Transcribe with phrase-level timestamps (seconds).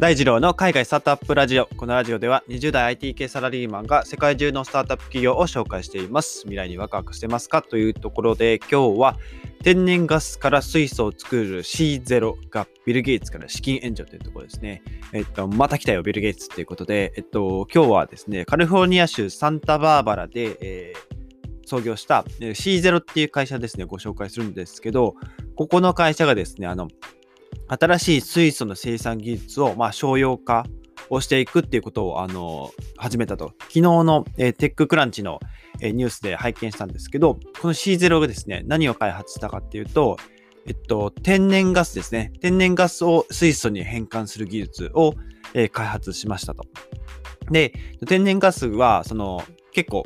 [0.00, 1.66] 大二郎の海外スタートアップラジオ。
[1.76, 6.40] このラジオでは20代 IT 系サラリーマンが世界中のスタートアップ企業を紹介しています。
[6.44, 7.60] 未来にワクワクしてますか？
[7.60, 9.18] というところで今日は
[9.62, 14.82] 天然ガスから水素を作る C0 がビル・ゲイツから資金援助というところですね。
[15.12, 21.20] えっと、また来たよ、ビル・ゲイツということで、えっと、今日はですね、カリフォルニア州サンタバーバラで、えー
[21.66, 25.14] 創業した C0 っていう会社ですね、ご紹介するんですけど、
[25.54, 26.88] ここの会社がですね、あの、
[27.70, 30.66] 新しい水素の生産技術を、まあ、商用化
[31.08, 33.52] をしていくっていうことを、あの、始めたと。
[33.60, 35.38] 昨日の、えーテッククランチの、
[35.80, 40.16] えーニュースで拝見したんですけど、この C0 がですね、何を開発したかっていうと、
[40.66, 42.32] えっと、天然ガスですね。
[42.40, 45.14] 天然ガスを水素に変換する技術を、
[45.54, 46.64] えー開発しましたと。
[47.50, 47.72] で、
[48.06, 49.42] 天然ガスは、その、
[49.72, 50.04] 結構、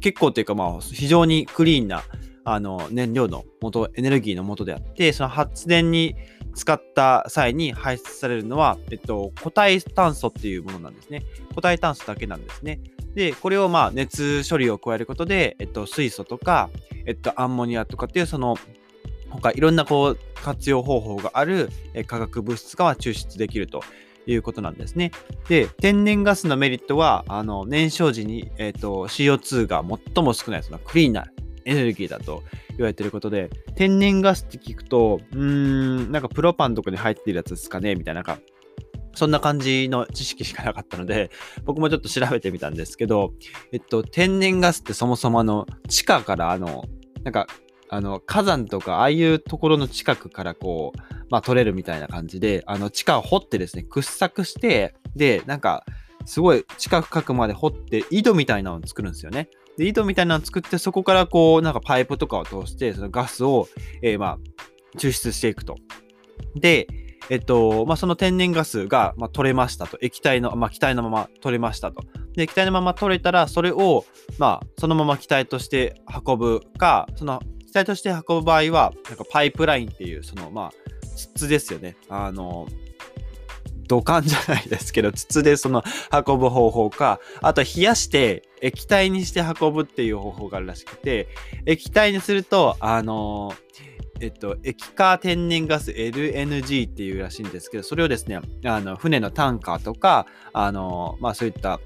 [0.00, 2.02] 結構というか、まあ、非常にクリーンな、
[2.44, 6.14] あの、燃料の元、エネルギーの元であって、その発電に
[6.56, 11.22] 使った際に排出されるのは、えっと、固体炭素っていうものなんですね。
[11.50, 12.80] 固体炭素だけなんですね。
[13.14, 16.70] で、これをまあ熱処理を加えることで、えっと、水素とか、
[17.04, 18.56] えっと、アンモニアとかっていうその、
[19.28, 21.68] 他いろんなこう活用方法がある
[22.06, 23.82] 化学物質が抽出できると
[24.26, 25.10] いうことなんですね。
[25.48, 31.26] で、天然ガスのメリットは、あの燃焼時に、えっと CO2 が最も少ないそのクリーンな
[31.66, 35.38] エネルギーだと言われてることで、天然ガスって聞くと、うー
[36.08, 38.38] ん、なんかプロパンとかに入ってるやつですかねみたいな、なんか、
[39.14, 41.30] そんな感じの知識しかなかったので、
[41.64, 43.32] 僕もちょっと調べてみたんですけど、
[43.72, 46.84] えっと、天然ガスってそもそもあの、地下からあの、
[47.24, 47.46] なんか、
[47.88, 50.98] あの、火山とか、ああいうところの近くからこう、
[51.30, 55.84] まあ取れるみたいな感じで、あの、地下を掘ってですね、掘削して、で、なんか、
[56.24, 59.48] すごい地下深くまで掘って、井戸みたいなのを作るんですよね。
[59.76, 63.68] で、井戸みたいなのを作って、そこからこう、なんかパイプとかを通して、そのガスを、
[64.02, 64.38] えーまあ、
[64.98, 65.76] 抽出していくと。
[66.54, 66.86] で、
[67.28, 69.98] えっと、まあ、その天然ガスが、まあ、取れましたと。
[70.00, 72.04] 液体の、まあ、気体のまま取れましたと。
[72.34, 74.04] で、液体のまま取れたら、それを、
[74.38, 80.72] まあ、そのまま気体として運ぶか、その気体として運ぶ場合は、なんかパイプラインっていう、その、まあ、
[81.34, 81.96] 筒ですよね。
[82.08, 82.68] あの、
[83.88, 85.82] 土管じゃないですけど、筒でその
[86.26, 91.28] 運ぶ方法か、あと冷やして液体にして運ぶっていう方法があるらしくて、
[91.66, 93.52] 液体にすると、あの
[94.20, 101.80] えっと、液化天然ガス LNG っていうらしいんですけど、それをですね、あの、船のタンカーとか、あの、まあそういった、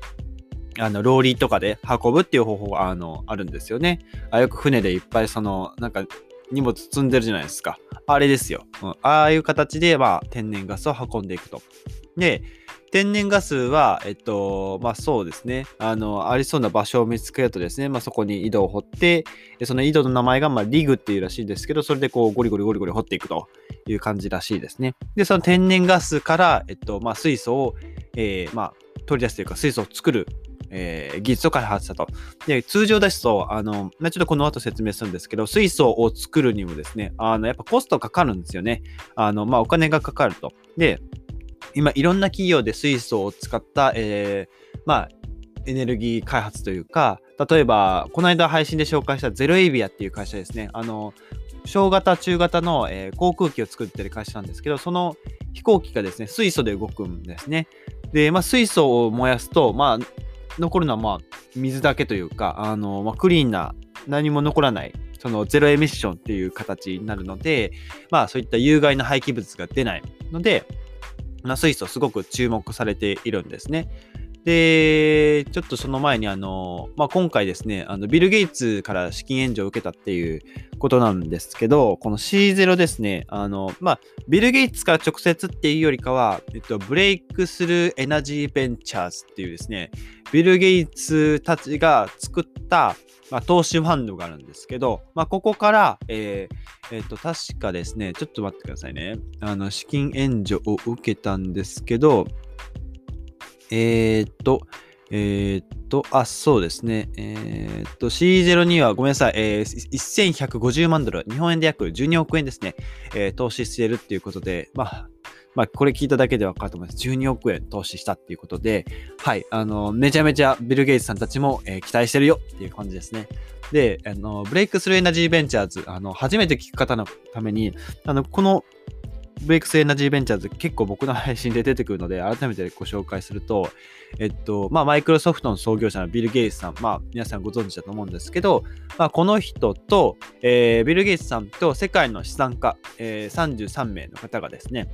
[0.78, 3.98] あの、ローリーとかで運ぶっていう方法が、あの、あるんですよね。
[4.30, 6.04] あよく船でいっぱいその、なんか、
[6.52, 7.78] 荷物積んでるじゃないですか。
[8.06, 8.64] あれですよ。
[8.82, 11.62] うん、ああいう形で、まあ、天然ガスを運んでいくと。
[12.16, 12.42] で、
[12.92, 19.24] 天然ガスは、えっと、まあそうですね、あの、ありそうな場所を見つけるとですね、まあそこに井戸を掘って、
[19.64, 23.48] その井戸の名前が、まあリグっていうらしいんですけど、それでこうゴリゴリゴリゴリ掘っていくと
[23.86, 24.96] いう感じらしいですね。
[25.14, 27.74] で、その天然ガスから、えっと、まあ水素を、
[28.16, 28.74] えー、まあ
[29.06, 30.26] 取り出すというか、水素を作る、
[30.70, 32.08] えー技術を開発したと。
[32.46, 38.82] で、通常ですと、あの、まあ、ちょっとこの後説明するんですけど、水素を作るにもですね、あの、やっぱコストかかるんですよね。
[39.16, 40.52] あの、まあお金がかかると。
[40.76, 41.00] で、
[41.74, 45.08] 今いろんな企業で水素を使った、えーまあ、
[45.66, 47.20] エネルギー開発というか、
[47.50, 50.68] 例えば、この間配信で紹介したゼロエビアっていう会社ですね。
[50.72, 51.14] あの、
[51.64, 55.16] 小型、中型の、えー航空機を作ってる会社なんですけど、その
[55.52, 57.66] 飛行機がですね、水素で動くんですね。
[58.12, 60.06] で、まあ、水素を燃やすと、まあ、
[60.58, 63.74] 残るのは、まあ、水だけというか、あの、まあ、クリーンな、
[64.06, 67.72] 何も残らない、そのゼロエミッションっていう形になるので、
[68.10, 70.02] まあ、そういった有害な廃棄物が出ない
[70.32, 70.64] ので、
[71.44, 73.88] 水素すごく注目されているんですね。
[74.44, 80.40] で、ちょっとその前にあの、まあ、今回ですね、あのビル・ゲイツから資金援助を受けたっていう
[80.78, 89.90] ことなんですけど、この C0 ですね、あの、まあ、ビル・ゲイツから直接っていうよりかは、えっと、ブレイクスルー・エナジー・ベンチャーズっていうですね、
[90.32, 92.96] ビル・ゲイツたちが作った、
[93.30, 99.16] まあ、投資ファンドがあるんですけど、まあ、ここから、えーえっと、確かですね、ちょっと待ってくださいね。
[99.40, 102.26] あの、資金援助を受けたんですけど、
[103.70, 104.66] えーっと、
[105.12, 107.10] えっと、あ、そうですね。
[107.16, 112.76] えっと、C0 にはごめんなさい、えー、1150万ドル、日本円で約12億円ですね、
[113.14, 115.08] え投資しているっていうことで、まあ、
[115.60, 117.06] まあ、これ聞いただけで分かると思います。
[117.06, 118.86] 12億円投資したっていうことで、
[119.18, 123.28] はい、あの、めちゃめちゃビル・ゲイツさんたちも、えー期待してるよっていう感じですね。
[123.70, 127.04] で、あの、ブレイクスルーエナジーベンチャーズ、あの、初めて聞く方の
[127.34, 127.74] ために、
[128.06, 128.64] あの、この、
[129.42, 133.68] ブレイクスルーエナジーベンチャーズ結構僕の配信で出てくるので改めてご紹介すると、
[134.18, 138.64] えっと、まあ、マイクロソフトの創業者のビル・ゲイツさん、まあ、皆さんご存知だと思うんですけど、
[138.96, 144.88] まあ、この人と、えービル・ゲイツさんと世界の資産家、えー33名の方がですね、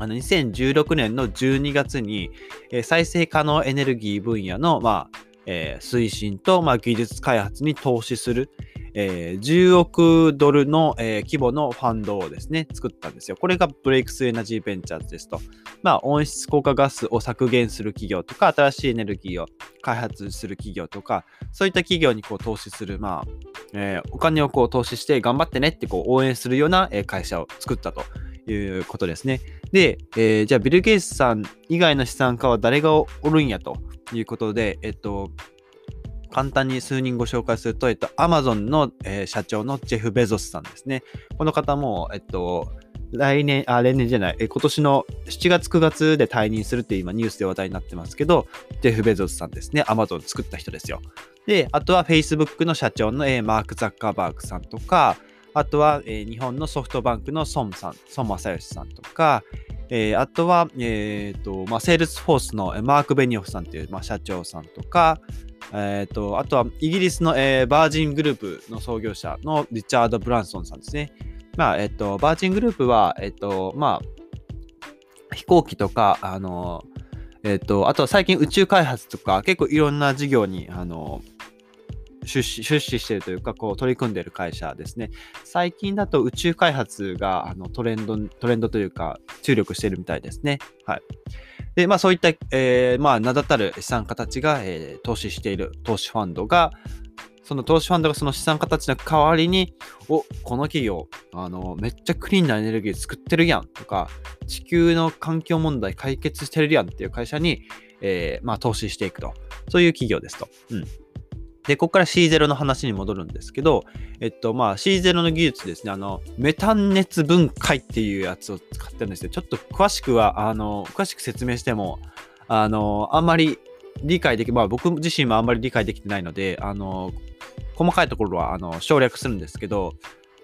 [0.00, 2.30] あの2016年の12月に、
[2.72, 8.50] え再生可能エネルギー分野の、まあえー推進と、まあ、技術開発に投資する、
[8.94, 13.36] えー10億ドルの、えー規模のファンドをですね、作ったんですよ。
[13.38, 15.38] これがブレイクスエナジーベンチャーズですと。
[15.82, 19.46] まあ、温室効果ガスを削減する企業とか、新しいエネルギーを
[19.82, 23.24] 開発する企業とか、そういった企業にこう投資する、まあ、
[23.74, 28.02] えーお金をこう投資して頑張ってねってこう応援するようなえ会社を作ったと
[28.46, 29.40] いうことですね。
[29.72, 33.76] で、えーじゃあビル・ゲイツさん以外の資産家は誰がおるんやと
[34.12, 35.30] いうことで、えっと、
[36.30, 41.02] 簡単に数人ご紹介すると、えっと、アマゾンの、えー社長のジェフ・ベゾスさんですね。
[41.38, 42.72] この方も、えっと、
[43.12, 48.46] 来年、あ、来年じゃない、え今年の7月9月で退任するって今ニュースで話題になってますけど、
[48.82, 49.84] ジェフ・ベゾスさんですね。
[49.88, 51.00] アマゾン作った人ですよ。
[51.46, 55.16] で、あとは Facebook の社長の、えーマーク・ザッカーバーグさんとか、
[55.54, 59.42] あとは、えー日本のソフトバンクの孫さん、孫正義さんとか、
[59.88, 65.20] えーあとは、えーとまあ、セールスフォースのマーク・ベニオフさんという、まあ、社長さんとか、
[65.72, 71.12] えーとあとはイギリスの、えーバージングループの創業者のリチャード・ブランソンさんですね。
[71.56, 76.84] まあえっ、と、バージングループは、えっ、と、まあ、飛行機とか、あの、
[77.42, 81.22] えっ、と、あとは最近宇宙開発とか、結構いろんな事業に、あの、
[82.24, 85.10] 出資出資しているというか、こう取り組んでいる会社ですね。
[85.44, 90.58] 最近だと宇宙開発があのトレンド、トレンドというか、注力しているみたいですね。
[90.84, 91.00] はい。
[91.74, 96.72] で、まあそういった、えーまあ名だたる資産家たちが、えー投資している投資ファンドが、
[97.42, 99.74] その投資ファンドがその資産家たちの代わりに、
[100.08, 104.08] お、この企業、あの、めっちゃクリーンなエネルギー作ってるやんとか、
[104.46, 107.62] 地球の環境問題解決してるやんっていう会社に、
[108.02, 109.34] えーまあ投資していくと。
[109.68, 110.48] そういう企業ですと。
[110.70, 110.84] うん。
[111.70, 113.84] で、ここから C0 の話に戻るんですけど、
[114.18, 119.30] えっと、まあ C0 の技術ですね、あの、メタン熱分解っていうやつを使ってるんですよ。
[119.30, 122.00] ちょっと詳しくは、あの、詳しく説明しても、
[122.48, 123.60] あの、あんまり
[124.02, 127.12] 理解でき、まあ僕自身もあんまり理解できてないので、あの、
[127.76, 129.94] 細かいところは、あの、省略するんですけど、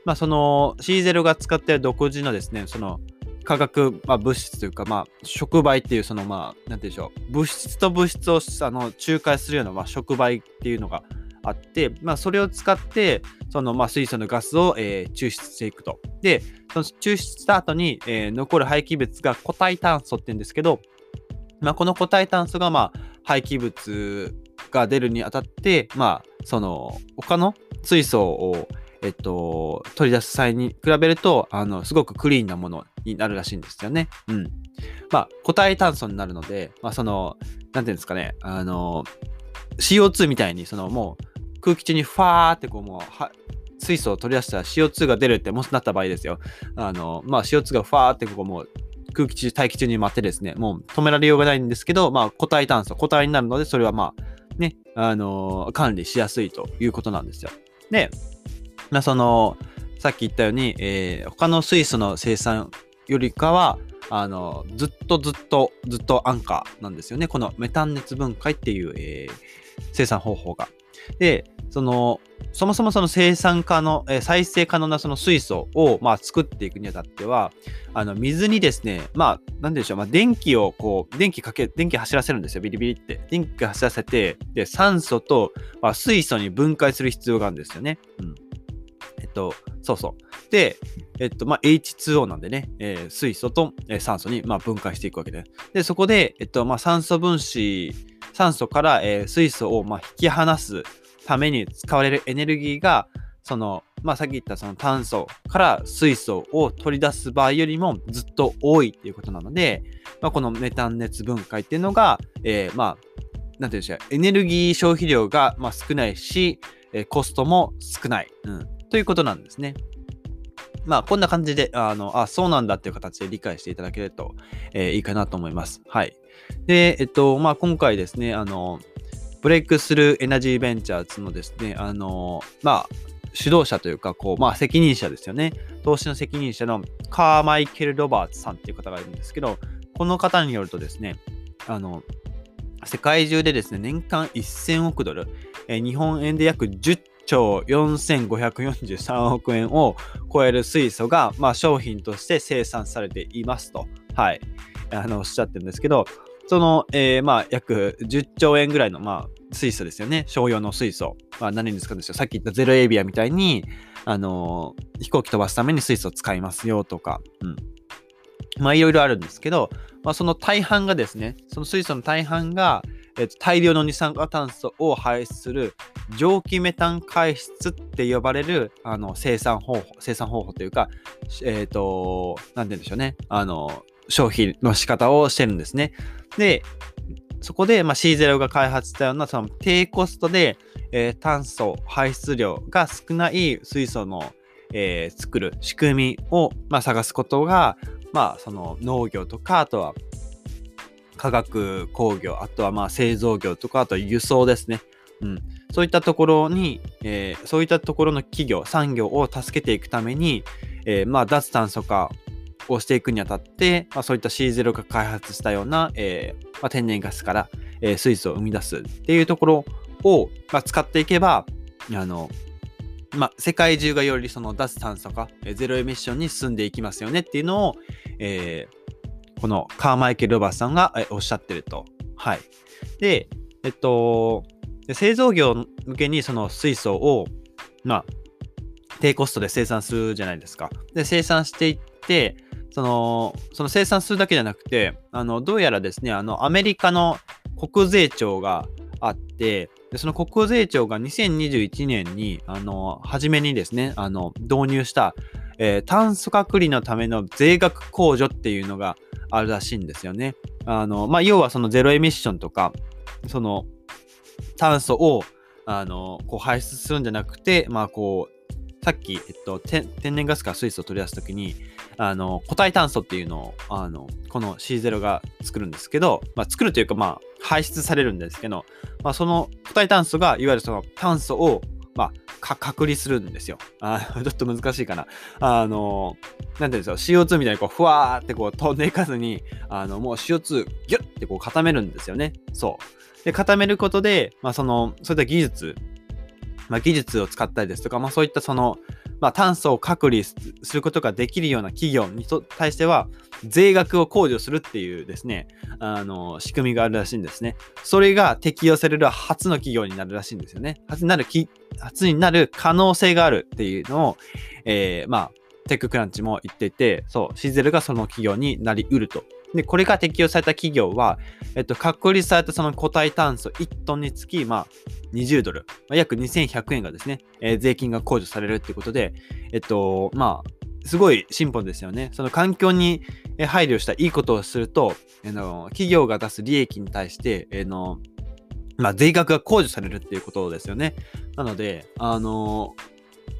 [0.04, 3.00] まあその C0 が使ってる独自のですね、その、
[3.46, 11.02] 化学、まあ、物質というか、まあ、触媒っていう、その、まあ、なんて言うんでしょう、物質と物質をあの仲介するような、まあ、触媒っていうのが
[11.44, 16.00] あって、まあ、それを使って、その、まあ、水素のガスを、えー抽出していくと。
[16.20, 20.80] で、その抽出した後に、えー残る廃棄物が固体炭素って言うんですけど、
[21.60, 24.34] まあ、この固体炭素が、まあ、廃棄物
[24.70, 28.68] が出るにあたって、まあ、その、他の水素を、
[29.06, 34.08] えっと、取り出す際に比べると、あの、すごくクリーンなものになるらしいんですよね。
[34.28, 34.44] うん。
[35.10, 37.36] まあ、固体炭素になるので、まあ、その、
[37.72, 39.04] なんていうんですかね、あの、
[39.78, 41.16] CO2 みたいに、その、も
[41.56, 43.30] う、空気中にファーってこう、もう、は
[43.78, 46.38] 水素を取り出したら CO2 が出るって、もしなった場合ですよ。
[46.74, 48.68] あの、まあ、CO2 がファーってこう、もう、
[49.12, 54.22] 空気中、大気中に舞ってですね、もう止められようがないんですけど、まあ、固体炭素、固体になるので、それはまあ、
[54.58, 57.50] ね、あの管理しやすいということなんですよ。
[57.90, 58.10] で、
[58.90, 59.56] まあ、その、
[59.98, 62.70] さっき言ったように、えー他の水素の生産
[63.08, 63.78] よりかは、
[64.10, 67.28] あの、ずっとずっとずっと安価なんですよね。
[67.28, 69.32] このメタン熱分解っていう、えー
[69.92, 70.68] 生産方法が。
[71.18, 72.20] で、その、
[72.52, 77.52] そもそもその生産可能、えー再生可能なその水素を、まあ、作っていくにあたっては、
[77.92, 83.20] あの、水にですね、まあ、なんでしょう、まあ、電気をこう、電気かけ、電気走らせるんですよ、ビリビリって。
[83.30, 85.52] 電気走らせて、で、酸素と、
[85.82, 87.98] まあ、水素に分解する必要があるんですよね。
[88.20, 88.34] うん。
[89.36, 90.50] と、そうそう。
[90.50, 90.76] で、
[91.20, 95.44] えっと、まあ、H2O なんでね、えー水素と、えー酸素に、まあ、分解していくわけで。
[95.74, 97.92] で、そこで、えっと、まあ、酸素分子、
[98.32, 100.82] 酸素から、えー水素を、まあ、引き離す
[101.26, 103.08] ために使われるエネルギーが、
[103.42, 109.82] その、まあ、さっき言ったその炭素から水素を取り出す場合よりもずっと多いっていうことなので、
[110.20, 112.98] まあ、このメタン熱分解っていうのが、えーまあ、
[113.58, 116.58] なんていうんでしょう、エネルギー消費量が、まあ、少ないし、
[116.92, 119.74] えーコストも少ない、うん、ということなんですね。
[120.84, 124.34] まあ、こんな感じで、あの、あ、そうなんだっていう形で理解していただけると、
[124.72, 125.82] えーいいかなと思います。
[125.88, 126.16] はい。
[126.66, 128.78] で、えっと、まあ、今回ですね、あの、
[129.42, 132.88] ブレイクスルーエナジーベンチャーズのですね、あの、まあ、
[133.32, 135.52] 主導者というか、こう、まあ、責任者ですよね。
[135.82, 139.58] 投資の責任者のカーマイケル・ロバーツさんっていう方がいるんですけど、
[139.98, 141.16] この方によるとですね、
[141.66, 142.02] あの、
[142.84, 145.26] 世界中でですね、年間1000億ドル、
[145.68, 149.96] えー日本円で約10兆4543億円を
[150.32, 154.40] 超える水素が、まあ、商品として生産されていますと、はい、
[154.90, 156.06] あのおっしゃってるんですけど、
[156.46, 160.24] その、えーまあ、約10兆円ぐらいの、まあ、水素ですよね。
[160.28, 161.16] 商用の水素。
[161.40, 162.14] まあ、何に使うんですよ。
[162.14, 163.64] さっき言ったゼロエイビアみたいに、
[164.04, 167.56] あのー飛行機飛ばすために水素を使いますよとか、うん。
[168.58, 169.68] まあいろいろあるんですけど、
[170.02, 172.82] まあ、その大半がですね、その水素の大半が、
[173.18, 175.74] えっと、大量の二酸化炭素を排出する
[176.16, 180.88] 蒸気メタン解質って呼ばれるあの生産方法、生産方法というか、
[181.42, 185.92] えっ、ー、と、なんて言うんでしょうね、あの、消費の仕方をしてるんですね。
[186.38, 186.62] で、
[187.40, 190.58] そこで、まあ、C0 が開発したようなその低コストで、
[190.92, 194.32] えー、炭素排出量が少ない水素の、
[194.72, 197.76] えー、作る仕組みを、まあ、探すことが、
[198.12, 199.94] まあ、その農業とか、あとは
[201.16, 204.80] 化学工業、あとはまあ製造業とか、あとは輸送ですね。
[205.20, 205.38] うん。
[205.72, 210.44] そういったところに、えー、そういったところの企業、産業を助けていくために、
[210.84, 212.10] えー、まあ脱炭素化
[212.68, 217.48] をしていくにあたって、まあ、そういった C0 が開発したような、えーまあ、天然ガスから、
[217.80, 219.64] え、水素を生み出すっていうところ
[220.04, 221.46] を、まあ、使っていけば、
[221.94, 222.30] あの、
[223.16, 227.74] まあ、世界中がよりその脱炭素化、え、ゼロエミッションに進んでいきますよねっていうのを、
[228.18, 228.68] え、
[229.40, 231.84] このカーマイケル・ロバーさんが、え、おっしゃってると。
[232.16, 232.40] はい。
[233.00, 233.28] で、
[233.62, 234.44] えっと、
[234.94, 237.26] 製造業向けにその水素を、
[237.84, 238.04] まあ、
[239.00, 240.70] 低コストで生産するじゃないですか。
[240.94, 242.36] で、生産していって、
[242.70, 247.18] その、その生産するだけじゃなくて、あの、どうやらですね、あの、アメリカの
[247.58, 248.66] 国税庁が
[249.00, 255.14] あって、でその国税庁が2021年に、あの、初めにですね、あの、導入した、
[255.58, 258.96] えー、炭素隔離のための税額控除っていうのが
[259.30, 260.34] あるらしいんですよね。
[260.66, 262.72] あの、まあ、要はそのゼロエミッションとか、
[263.28, 263.64] その、
[264.56, 265.22] 炭素を、
[265.66, 271.56] あの、こう排出するんじゃなくて、まあ、こう、さっき、えっと、天然ガスから水素を取り出すときに、
[271.96, 278.64] あの、固体炭素っていうのを、あの、この C0 が作るんですけど、まあ、作るというか、まあ、排出されるんですけど、
[279.02, 281.62] まあ、その固体炭素が、いわゆるその炭素を、
[281.96, 283.58] まあ、隔離するんですよ。
[283.80, 285.06] あ ちょっと難しいかな。
[285.40, 286.16] あの、
[286.60, 292.34] なんていうんですか、CO2 みたいにこう、ふわーってこう飛んでいかずに、あの、もう CO2 ギュッてこう固めるんですよね。
[292.52, 293.15] そう。
[293.26, 295.74] で、固めることで、まあ、その、そういった技術
[296.68, 298.78] まあ、技術を使ったりですとか、まあ、そういったその、
[299.20, 300.36] まあ、炭素を隔離す
[300.74, 302.24] ることができるような企業に
[302.56, 303.08] 対しては、
[303.44, 305.48] 税額を控除するっていうですね、
[305.80, 307.56] あの、仕組みがあるらしいんですね。
[307.82, 310.80] それが適用される初の企業になるらしいんですよね。
[310.86, 311.26] 初になる、
[311.80, 314.16] 初になる可能性があるっていうのを、
[314.64, 315.30] えー、まあ、
[315.68, 319.24] テッククランチも言っていて、そう、シゼルがその企業になりうると
[319.56, 321.18] で、これが適用された企業は、
[321.54, 324.66] えっと、確立されたその固体炭素1トンにつき、まあ、
[325.14, 329.14] 20ドル、まあ、約2100円がですね、えー、税金が控除されるっていうことで、
[329.52, 332.10] えっと、まあ、すごい進歩ですよね。
[332.12, 333.02] その環境に
[333.46, 334.94] 配慮したいいことをすると、
[335.24, 337.98] あの企業が出す利益に対して、え、の
[338.78, 340.94] まあ、税額が控除されるっていうことですよね。
[341.36, 342.74] なので、あの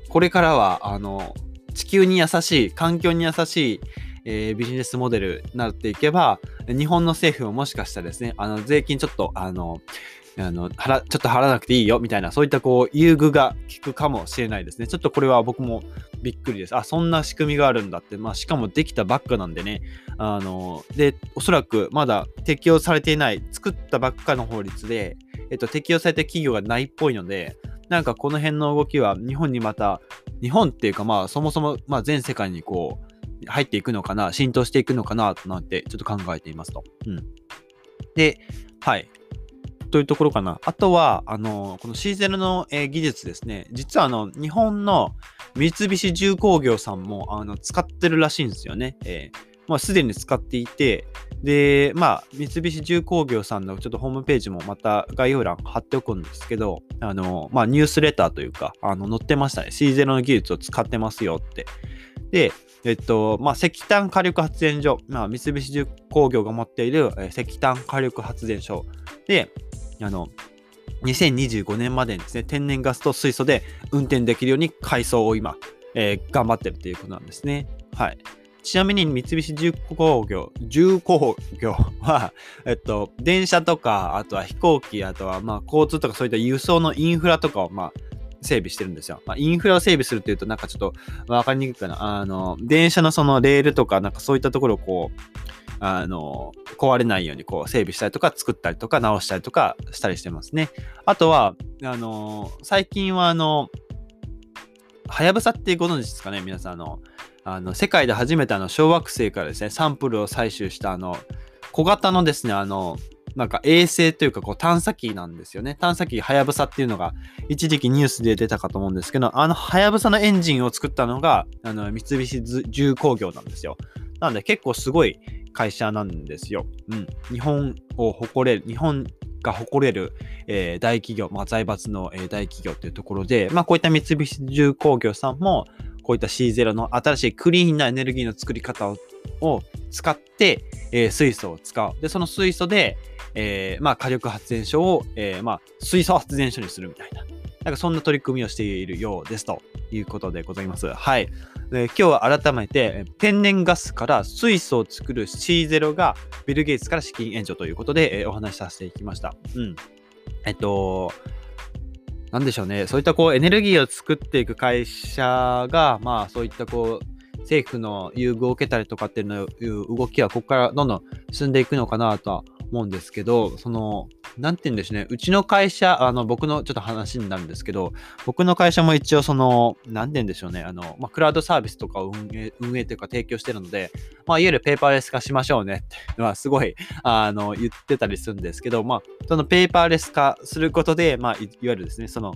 [0.09, 1.35] これからは、あの
[1.75, 3.81] 地球に優しい、環境に優しい、
[4.27, 9.81] えー、ビジネスモデルになっていけば、日本の政府ももしかしたらですね、あの、税金ちょっと、あの、
[10.37, 14.89] あの、払、ちょっと払わなくていいよ、みたいな、そういったこう、優遇が効くかもしれないですね。
[14.89, 15.83] ちょっとこれは僕も
[16.23, 16.77] びっくりです。
[16.77, 18.17] あ、そんな仕組みがあるんだって。
[18.17, 19.81] まあ、しかもできたばっかなんでね。
[20.19, 25.17] あの、で、おそらくまだ適用されていない、作ったばっかの法律で、
[25.51, 27.57] えっと、適用された企業がないっぽいので、
[27.89, 30.01] なんかこの辺の動きは日本にまた、
[30.43, 33.06] 日本っていうかまあそもそもま全世界にこう
[33.47, 36.85] 入っていくのかな、浸透していくのかな、なんてちょっと考えていますと。
[37.07, 37.25] うん。
[38.15, 38.41] で、
[38.81, 39.09] はい。
[39.91, 40.61] というところかな。
[40.65, 43.67] あとは、あの、この C0 の、えー、技術ですね。
[43.73, 45.15] 実は、あの、日本の
[45.55, 48.97] 三菱重工業さんも、あの、使ってるらしいんですよね。
[49.05, 49.37] えー、
[49.69, 51.07] まあ、すでに使っていて、
[51.43, 59.69] で、まあ、三菱重工業さんのちょっとホームページもまた概要欄貼っておくんですけど、あの、まあ、ニュースレターというか、あの、載ってましたね。
[59.71, 61.67] C0 の技術を使ってますよって。
[62.31, 62.53] で、
[62.85, 68.87] えっと、まあ、石炭火力発電所、まあ、三菱重工業が持っている、石炭火力発電所
[69.27, 69.51] で、
[70.01, 70.29] あの、
[71.03, 75.57] 2025年までにですね、天然ガスと水素で運転できるように改装を今、
[75.95, 77.67] えー、頑張ってるということなんですね。
[77.95, 78.19] はい。
[78.63, 82.33] ちなみに三菱重工業、重工業は、
[82.65, 87.93] えっと、電車とか、あとは飛行機、あとはまあ交通とかそういった輸送のインフラとかをまあ
[88.43, 89.23] 整備してるんですよ。
[89.27, 90.93] まあ、インフラを整備するっていうとなんかちょっ
[91.27, 92.19] とわかりにくいかな。
[92.21, 95.21] あの、電車のそのレールとかなんかそういったところをこう、
[95.81, 100.71] あの、壊れないようにこう整備したりとか作ったりとか直したりとかしたりしてますね。
[101.05, 103.69] あとは、あの、最近はあの、
[105.09, 107.01] はやぶさってご存知ですかね皆さん、あの、
[107.45, 111.17] あの世界で初めてあの小惑星からですね、サンプルを採取したあの、
[111.73, 112.97] 小型のですね、あの、
[113.37, 115.77] なんか衛星というかこう探査機なんですよね。
[115.79, 117.13] 探査機はやぶさっていうのが
[117.49, 123.77] 一時期ニュースで出たかと思うんですけど、あのはやぶさのエンジンを作ったのがあの三菱重工業なんですよ。
[124.21, 125.21] なので結構すごい
[125.53, 126.67] 会社なんですよ。
[126.91, 127.07] うん。
[127.31, 129.05] 日本を誇れる、日本
[129.43, 130.15] が誇れる、
[130.47, 135.67] えー、大企業、まあ、財閥の、えー、大企業というところで、まあ、こういった三菱重工業さんも、
[136.03, 138.97] こういった C0 の新しいクリーンなエネルギーの作り方を
[139.41, 142.01] を使って、えー、水素を使う。
[142.01, 142.97] で、その水素で、
[143.37, 147.25] えー、まあ、火力発電所を、えー、まあ、水素発電所にするみたいな。
[147.67, 150.87] なんかそんな取り組みをしているようですということでございます。
[150.87, 151.29] はい。
[151.71, 156.15] で今日は改めて天然ガスから水素を作る C0 が
[156.47, 159.35] ビル・ゲイツから資金援助ということで、え、お話しさせていきました。
[159.57, 159.75] うん。
[160.45, 161.13] えっと、
[162.31, 162.87] なんでしょうね。
[162.87, 169.47] そういったこうエネルギーを作っていく会社が、まあそういったこう政府の優遇を受けたりとかっていうの
[169.97, 171.03] 動きはここからどんどん
[171.33, 174.09] 進んでいくのかなとは思うんですけど、その、
[174.39, 175.07] なんて言うんでしょうね。
[175.09, 177.93] うちの会社、あの、僕のちょっと話になるんですけど、
[178.25, 180.63] 僕の会社も一応その、なんて言うんでしょうね。
[180.63, 183.91] あの、まあ、クラウドサービスとかを運営、運営というか提供してるので、
[184.27, 192.35] まあ、いわゆるペーパーレス化しましょうねっていうのはすごい、あの、言ってたりするんですけど、まあ、そのペーパーレス化することで、まあ、いわゆるですね、その、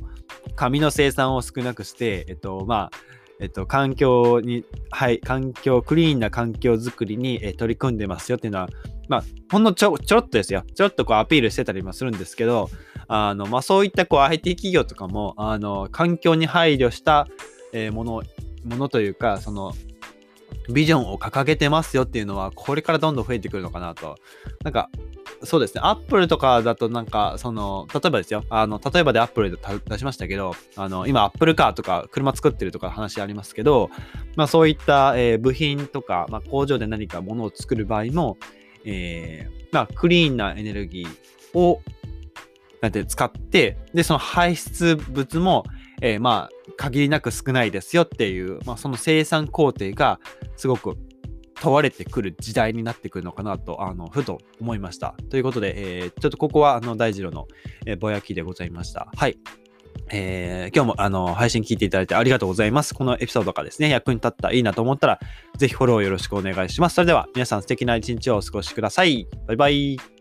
[0.56, 8.68] 紙の生産を少なくして、えっと、まあ、えっと、環境に、はい、環境、クリーンな環境づくりに、え取り組んでますよっていうのは、
[9.08, 10.62] まあ、ほんのちょちょろっとですよ。
[10.74, 12.68] ちょろっとこうアピールしてたりもするんですけど、
[13.08, 17.26] あの、まあ、そういったこう IT 企業とかも、あの、環境に配慮した、
[17.72, 18.22] え、もの、
[18.64, 19.72] ものというか、その、
[20.72, 24.16] ビジョンを掲げてますよっていうのは、これからどんどん増えてくるのかなと。
[24.62, 24.90] なんか、
[25.42, 25.80] そうですね。
[25.82, 28.44] アップルとかだとなんか、その、例えばですよ。
[28.50, 29.56] あの、例えばでアップルで
[29.88, 33.90] 出しましたけど、あの、今、アップルカーとか車作ってるとか話ありますけど、
[34.36, 38.36] まあそういった、えー、部品とか、まあ工場で何かものを作る場合も、
[38.84, 41.80] えー、まあクリーンなエネルギーを、
[42.82, 45.64] なんて使って、で、その排出物も、
[46.02, 50.20] えー、まあ限りなく少ないですよっていう、まあその生産工程が
[50.56, 50.98] すごく
[51.60, 55.14] 問われてくる時代になってくるのかなと、あの、ふと思いました。
[55.28, 57.46] ということで、えー、ちょっとここは、あの、大二郎の、
[57.86, 59.08] えー、ぼやきでございました。
[59.14, 59.38] はい。
[60.12, 62.94] えー、今日もあの配信聞いていただいてありがとうございます。
[62.94, 65.20] このエピソードがですね、役に立ったらいいなと思ったら、
[65.56, 66.94] ぜひフォローよろしくお願いします。
[66.94, 69.28] それでは皆さん素敵な一日をお過ごしください。
[69.46, 70.19] バイバイ。